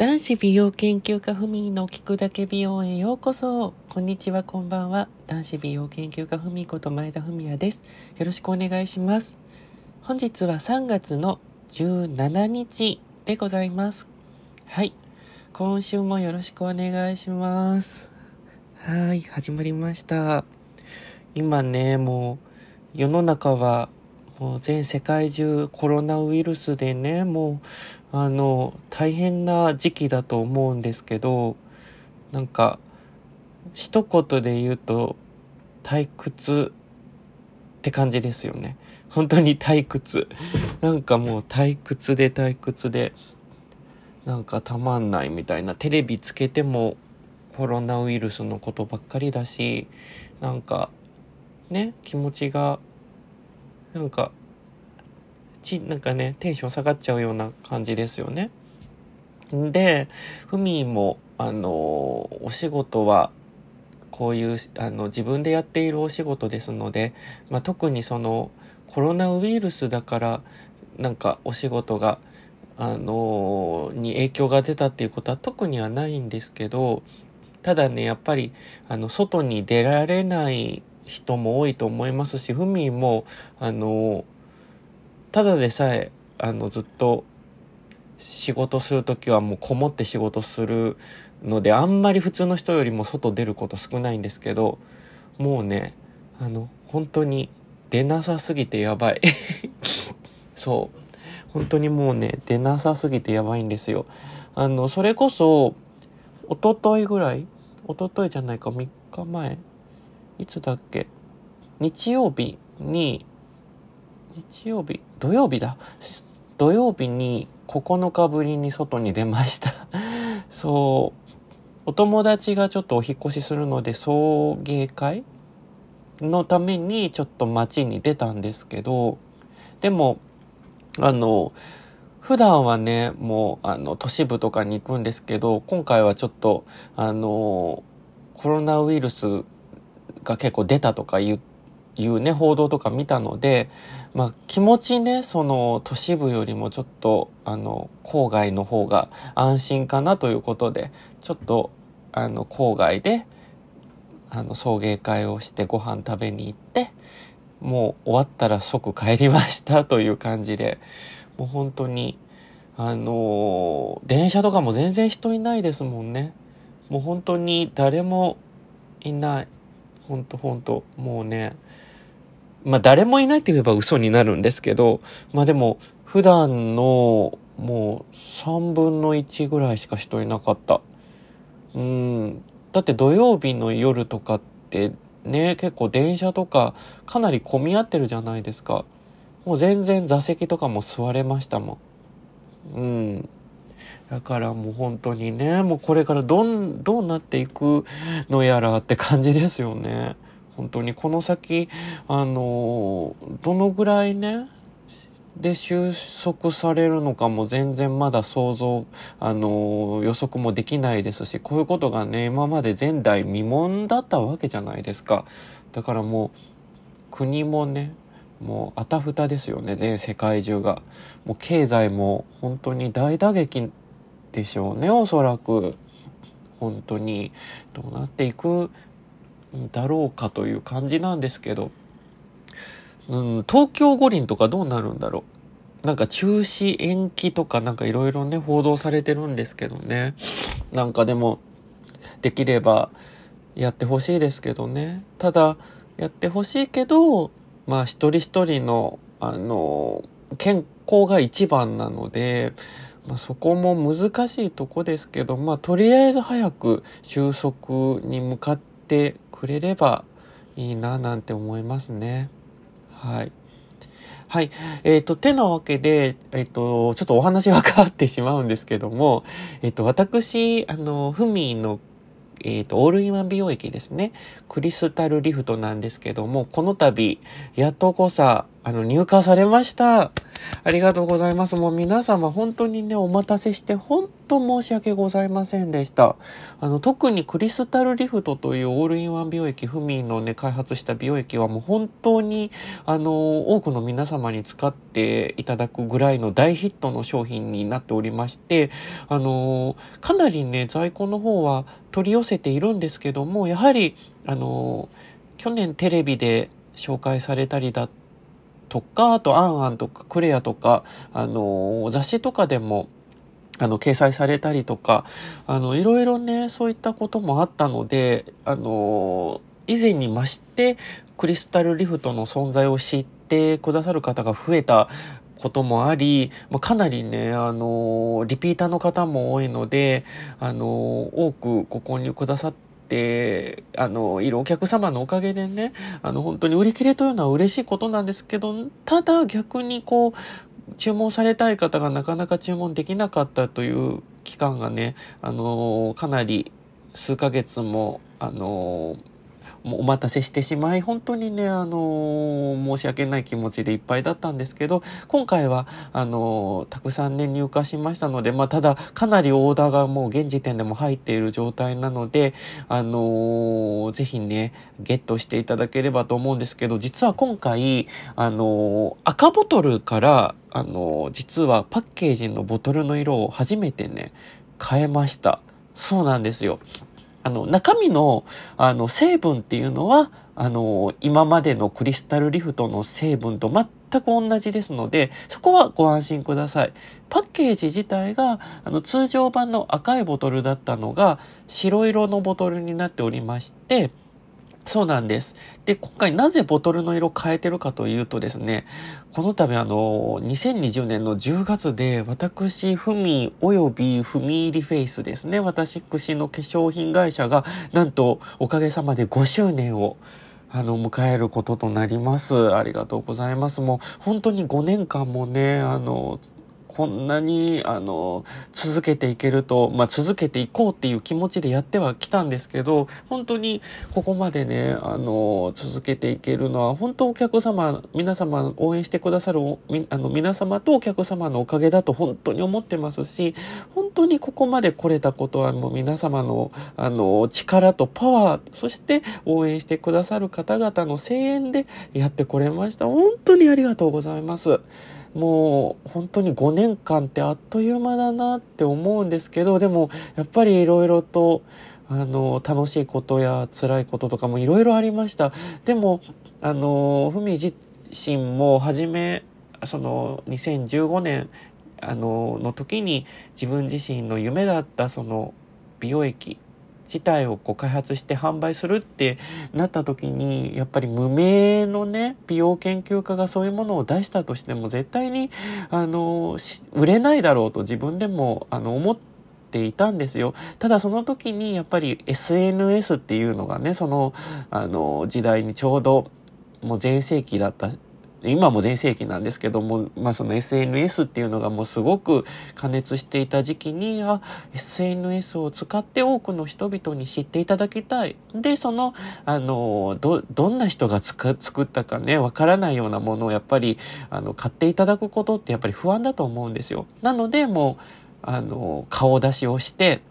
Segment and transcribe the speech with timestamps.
[0.00, 3.74] 男子美容研究家ふみの聞くだけ美容へようこそ。
[3.90, 5.08] こんにちはこんばんは。
[5.26, 7.82] 男子美容研究家ふみこと前田文也です。
[8.16, 9.36] よろしくお願いします。
[10.00, 14.08] 本日は3月の17日でございます。
[14.64, 14.94] はい。
[15.52, 18.08] 今週もよろしくお願いします。
[18.78, 20.46] はい始まりました。
[21.34, 22.38] 今ねも
[22.94, 23.90] う世の中は
[24.40, 27.60] もう全世界中コロナウイルスでねも
[28.12, 31.56] うあの大変な時期だと思うんですけど
[32.32, 32.78] なんか
[33.74, 35.16] 一言で言うと
[35.82, 36.72] 退屈
[37.80, 38.76] って感じですよね。
[39.10, 40.28] 本当に退屈。
[40.80, 43.12] なんかもう退屈で退屈で
[44.24, 45.74] なんかたまんないみたいな。
[45.74, 46.96] テレビつけても
[47.56, 49.86] コロナウイルスのことばっかりだし
[50.40, 50.88] なんか
[51.68, 52.78] ね気持ちが
[53.92, 54.30] なんか
[55.62, 58.50] ちなんかねテンション下がっちゃうような感じですよね。
[59.52, 60.08] で
[60.46, 61.70] ふみもあの
[62.42, 63.30] お仕事は
[64.10, 67.14] こういうあの自分でやっているお仕事ですので、
[67.48, 68.50] まあ、特にその
[68.86, 70.42] コロナウイルスだから
[70.98, 72.18] なんかお仕事が
[72.76, 77.02] あのに影響が出たっていうことは特にはないんですけど
[77.62, 78.52] ただねやっぱり
[78.88, 83.24] あの外に出られない人も多いと思いますしふみも
[83.58, 84.24] あの
[85.32, 87.24] ただでさえあのずっと
[88.18, 90.96] 仕事する時はもうこもって仕事する
[91.42, 94.78] のであんまり普通の人よりも外出ること少ないんですけど
[95.38, 95.94] もうね
[96.38, 97.48] あの本当に
[97.90, 99.20] 出なさすぎてやばい。
[100.54, 101.00] そう。
[101.52, 104.06] 本当にもうね出なさすぎてやばいんですよ。
[104.54, 105.74] あのそれこそ
[106.48, 107.46] 一昨日ぐらい
[107.88, 109.58] 一昨日じゃないか3日前
[110.38, 111.06] いつだっけ
[111.80, 113.26] 日曜日に
[114.34, 115.76] 日曜日土曜日だ？
[116.56, 119.72] 土曜日に9日ぶりに外に出ました。
[120.50, 121.20] そう。
[121.86, 125.24] お友達がちょっとお引越しするので送迎会
[126.20, 129.18] のためにちょっと街に出たんですけど
[129.80, 130.18] でも
[130.98, 131.52] あの
[132.20, 137.82] 普段はねもうあの都市部とかに行くんですけど今回はちょっとあの
[138.34, 139.44] コロナウイルス
[140.22, 141.40] が結構出たとかいう
[141.96, 143.68] いうね報道とか見たので、
[144.12, 150.90] まあ、気持ちねその都市部よりもちょっとあの郊外の方が安心かなということで
[151.20, 151.70] ちょっと
[152.12, 153.24] あの郊外で
[154.28, 156.90] あの送迎会をしてご飯食べに行って
[157.60, 160.78] もう終わったら即帰りましたという感じで
[161.36, 162.18] もう本当に
[162.76, 166.32] あの電車とかも全然人いないですもんね。
[166.88, 168.38] もう本当に誰も
[169.02, 169.48] いない。
[170.08, 171.54] 本当本当もうね
[172.64, 175.00] まあ誰もいないって言えば嘘になるんですけど
[175.32, 180.80] まあでも普段のもう3分の1ぐらいしか人いなかった。
[181.74, 182.42] うん。
[182.72, 184.40] だって土曜日の夜とかっ
[184.70, 184.92] て
[185.24, 186.74] ね結構電車とか
[187.06, 188.84] かなり混み合ってるじゃないですか。
[189.44, 191.78] もう全然座席とかも座れましたも
[192.74, 192.78] ん。
[192.78, 193.28] うん。
[194.10, 197.84] だからもう本当にねもうこれからどんどうなっていく
[198.28, 200.16] のやらって感じですよね。
[200.60, 201.70] 本当にこの先
[202.06, 204.46] あのどのぐらいね
[205.34, 208.84] で収束されるのかも全然まだ想像
[209.20, 215.24] あの予測もできないですしこういうことがね今まで前代未聞だったわけじゃないですか。
[215.72, 216.30] だからもう
[217.10, 217.94] 国もね
[218.38, 220.82] もうあたふたですよね全世界中が。
[221.24, 223.70] もう経済も本当に大打撃
[224.32, 225.76] でしょうねおそらく。
[226.60, 227.32] 本当に
[227.72, 228.70] どうなっていく
[229.72, 231.70] だろうかという感じなんですけど
[233.08, 235.24] うん、東京五輪とかどうなるんだろ
[235.82, 235.86] う？
[235.86, 240.14] なんか中止延期とかなんかいろいろね、報道されてるんですけどね。
[240.70, 241.40] なんかでも、
[242.22, 242.90] できれば
[243.56, 245.02] やってほしいですけどね。
[245.18, 245.56] ただ、
[245.96, 247.32] やってほしいけど、
[247.66, 250.04] まあ一人一人の、あの、
[250.38, 252.52] 健康が一番なので、
[253.08, 258.60] まあ、そこも難しいとこですけど、まあとりあえず早く収束に向かっ
[258.90, 260.04] てくれれば
[260.56, 262.28] いいななんて思いますね。
[262.90, 263.32] はい。
[264.26, 264.50] はい。
[264.82, 269.24] えっ、ー、と、てなわけで、えっ、ー、と、ちょっとお話は変わってしまうんですけども、
[269.62, 271.78] えっ、ー、と、私、あの、ふみの、
[272.42, 274.12] えっ、と、オールインワン美容液ですね。
[274.48, 277.20] クリスタルリフトなんですけども、この度、
[277.54, 280.12] やっとこさ、あの、入荷されました。
[280.64, 281.56] ありがとうございます。
[281.56, 286.16] もう皆様、本当にね、お待たせして、本当申し訳ございませんでした。
[286.60, 292.50] あの、特にクリスタルリフトというオールインワン美容液、フミのね、開発した美容液はもう本当に、
[292.84, 298.70] あの、多くの皆様に使っていただくぐらいの大ヒットの商品になっておりまして、
[299.08, 303.96] あの、かなりね、在庫の方は取り寄せているんですけども、やはり、
[304.26, 304.90] あの、
[305.38, 307.99] 去年テレビで紹介されたりだった
[308.70, 312.88] とか、あと、アンアンとか、クレアとか、あの、雑誌とかでも、
[313.58, 315.04] あの、掲載されたりとか、
[315.46, 320.78] あの、いろいろね、そういったこともあったので、あの、以前に増して、
[321.18, 324.88] クリスタルリフトの存在を知ってくださる方が増えた
[325.36, 330.04] こともあり、ま、かなりね、あの、リピーターの方も多いので、
[330.38, 332.69] あの、多くご購入くださって、
[333.76, 335.72] あの、いるお客様のおかげでね、
[336.02, 340.12] あの、本当に売り切れというのは嬉しいことなんですけど、ただ逆にこう、
[340.76, 346.52] 注文されたい方がなかなか注文できなかったという期間がね、あのかなり
[346.94, 348.96] 数ヶ月も、あの
[349.64, 362.34] お待たせしてしまい、本当にね、あの申し訳ない気持ちでいっぱいだったんですけど、今回は、あのたくさんね、入荷しましたので、まあ、ただ、かなりオーダーがもう現時点でも入っている状態なので、
[362.68, 374.12] あのぜひね、ゲットしていただければと思うんですけど、実は今回、あの赤ボトルから、あの実はパッケージのボトルの色を初めてね、
[374.62, 375.40] 変えました。
[375.74, 376.58] そうなんですよ。
[377.22, 378.24] あの、中身の、
[378.56, 386.72] あの、成分っていうのは、あの、今までのクリスタルリフトの成分と全く同じですので、そこはご安心ください。
[387.10, 393.90] パッケージ自体が、あの、通常版の赤いボトルだったのが、白色のボトルになっておりまして、
[394.70, 395.34] そうなんです。
[395.64, 398.66] で、今回なぜボトルの色変えてるかというとですね、
[399.12, 409.96] この度あの、2020年の10月で私、ふみ及びふみ入りフェイスですね、私の化粧品会社が、なんとおかげさまで5周年を
[410.52, 412.54] あの、迎えることとなります。
[412.54, 413.60] ありがとうございます。
[413.60, 416.20] もう、本当に5年間もね、あの、
[416.70, 423.60] こんなにあの続けていけると、まあ、続けていこうっていう気持ちでやってはきたんですけど本当に
[423.92, 429.40] ここまでねあの続けていけるのは本当お客様皆様応援してくださる
[429.90, 433.34] あの皆様とお客様のおかげだと本当に思ってますし
[433.74, 444.60] 本当にここまで来れたことはもう皆様のあの力とパワーそして応援してくださる方々の声援でやってこれました本当にありがとうございます。
[445.14, 451.42] もう本当に5年間ってあっという間だなって思うんですけどでもやっぱりいろいろと
[451.88, 455.32] あの楽しいことや辛いこととかもいろいろありました。
[455.64, 456.00] でも
[456.40, 457.52] あのふみ自
[457.90, 459.24] 身も初め
[459.64, 461.28] その2015年
[461.80, 465.34] あのの時に自分自身の夢だったその
[465.80, 466.38] 美容液
[466.92, 469.16] 自体をこう開発して販売するって
[469.54, 475.30] なった時にやっぱり無名のね美容研究家がそういうものを出したとしても絶対に
[475.70, 476.36] あの
[476.72, 478.98] 売れないだろうと自分でもあの思っ
[479.52, 480.34] ていたんですよ。
[480.58, 484.12] ただその時にやっぱり SNS っていうのがねその
[484.50, 486.10] あの時代にちょうど
[486.60, 487.70] もう全盛期だった
[488.22, 492.24] 今も全盛期なんですけども、まあその SNS っていうのがもうすごく
[492.54, 494.20] 加熱していた時期に、あ、
[494.54, 498.16] SNS を使って多くの人々に知っていただきたい。
[498.34, 498.94] で、その、
[499.24, 503.78] あの、ど、どんな人が作ったかね、わからないようなものをやっぱり、
[504.10, 506.86] あの、買っていただくことってやっぱり不安だと思うんですよ。
[507.02, 507.82] なので、もう、
[508.22, 510.02] あの、顔出しをして、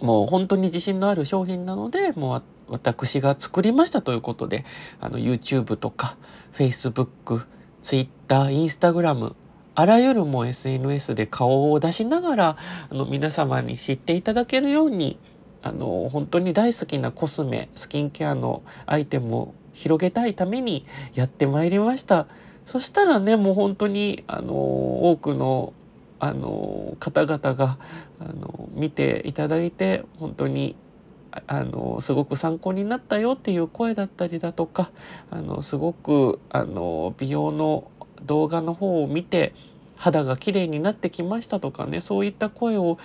[0.00, 2.34] もう本当に自信のある商品なので、もう
[2.68, 4.64] 私が作りましたということで、
[5.00, 6.16] あの YouTube とか
[6.54, 7.44] Facebook、
[7.82, 9.34] Twitter、Instagram、
[9.74, 12.56] あらゆるも SNS で顔を出しながら、
[12.90, 15.18] あの皆様に知っていただけるように、
[15.62, 22.26] あの本当に大好きなコスメ、スキンケアのアイテムを広げたいためにやってまいりました。
[22.66, 24.54] そしたらね、もう本当に、あの、
[25.10, 25.74] 多くの
[26.24, 27.76] あの方々が
[28.18, 30.74] あの見ていただいて本当に
[31.46, 34.90] あのすごく参考になったよっていう声だったりだとか
[35.30, 37.90] あのすごくあの美容の
[38.22, 39.52] 動画の方を見て
[39.96, 42.98] 肌が綺麗になってきましたとかねそういった声を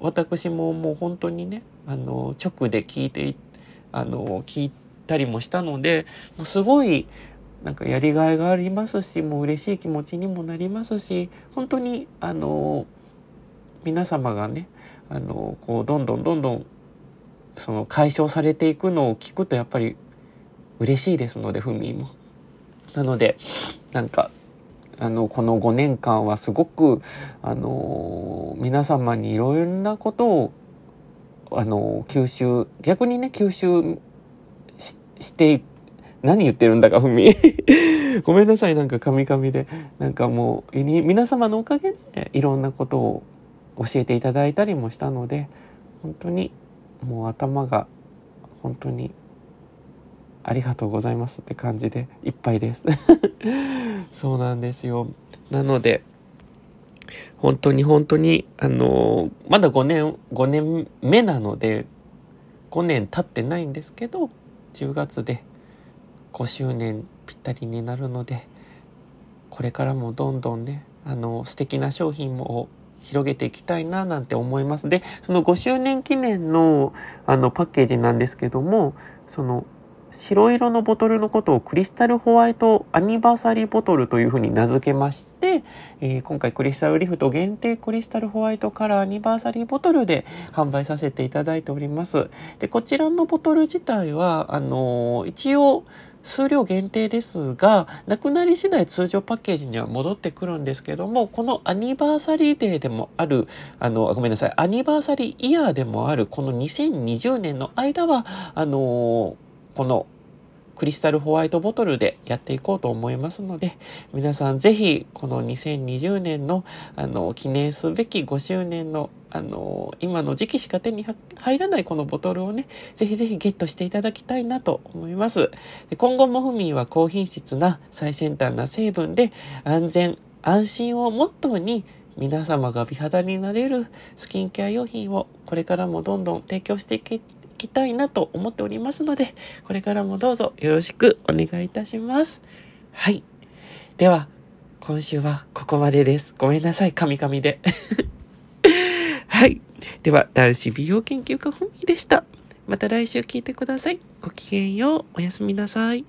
[0.00, 3.34] 私ももう本当にねあの直で聞いて
[3.90, 4.72] あの聞い
[5.06, 7.06] たりもしたのでもうすごい
[7.64, 12.86] なんかやりがいがありますしもう嬉しい気持ちにもなりますし本当にあの
[13.84, 14.68] 皆様がね
[15.08, 16.66] あのこうどんどんどんどん
[17.58, 19.96] その解消されていくのを聞くとやっぱり
[20.78, 22.10] 嬉しいですのでふみも。
[22.94, 23.36] なので
[23.92, 24.30] なんか
[24.98, 27.00] あのこの5年間はすごく
[27.42, 30.52] あの皆様にいろいろなことを
[31.50, 33.98] あの吸収逆にね吸収
[35.20, 35.62] して
[36.22, 37.34] 何言ってるんだかふみ
[38.24, 39.66] ごめんなさいなんかカミカミで
[39.98, 43.22] なんかもう皆様のおかげでいろんなことを
[43.78, 45.48] 教えていただいたりもしたので
[46.02, 46.50] 本当に
[47.02, 47.86] もう頭が
[48.62, 49.12] 本当に
[50.42, 52.84] ありがとうございますって感じでいっぱいです。
[54.12, 55.08] そうなんですよ。
[55.50, 56.02] なので
[57.38, 61.86] 本当に本当にあのまだ5年5年目なので
[62.70, 64.30] 5年経ってないんですけど
[64.74, 65.42] 10月で
[66.32, 68.46] 5周年ぴったりになるので
[69.50, 72.68] これからもどんどんねあの素敵な商品を
[73.08, 74.88] 広げていきたいななんて思います。
[74.88, 76.92] で、その5周年記念の
[77.26, 78.94] あのパッケージなんですけども、
[79.34, 79.64] その
[80.18, 85.62] 白色のボトルのことをクリスタルホワイトアニバーサリーボトルというふうに名付けまして、
[86.00, 92.30] えー、今回クリスタルリフト限定クリスタルホワイトカラーアニバーサリーボトルで販売させていただいております。
[92.58, 95.84] で、こちらのボトル自体は、あのー、一応、
[96.22, 103.48] 数量限定ですが、なくなり次第通常パッケージには戻ってくるんですけども、このアニバーサリーデーでもある、
[103.78, 109.36] あの、ごめんなさい、アニバーサリーイヤーでもある、この2020年の間は、あの
[109.74, 110.06] この
[110.78, 113.76] クリスタルホワイトボトルでやっていこうと思いますので、
[114.14, 121.04] 皆さんぜひこの2020年のあの記念すべき5周年のあの今の時期しか手に
[121.36, 125.50] 入らないこのボトルをね、ぜひぜひゲットしていただきたいなと思います。
[125.90, 129.32] で今後もフミンは高品質な最先端な成分で
[129.64, 131.84] 安全、安心をモットーに
[132.16, 137.20] 皆様が美肌になれるスキンケア用品をこれからもどんどん提供していき
[137.58, 139.34] きたいなと思っておりますので、
[139.64, 142.40] これからもどうぞよろしくお願いいたします。
[142.92, 143.22] はい。
[143.98, 144.28] では、
[144.80, 146.34] 今週はここまでです。
[146.38, 147.60] ごめんなさい、カミカミで。
[149.26, 149.60] はい。
[150.02, 152.24] では、男子美容研究家ふみでした。
[152.66, 153.98] また来週聞いてください。
[154.22, 155.04] ごきげんよう。
[155.14, 156.04] おやすみなさい。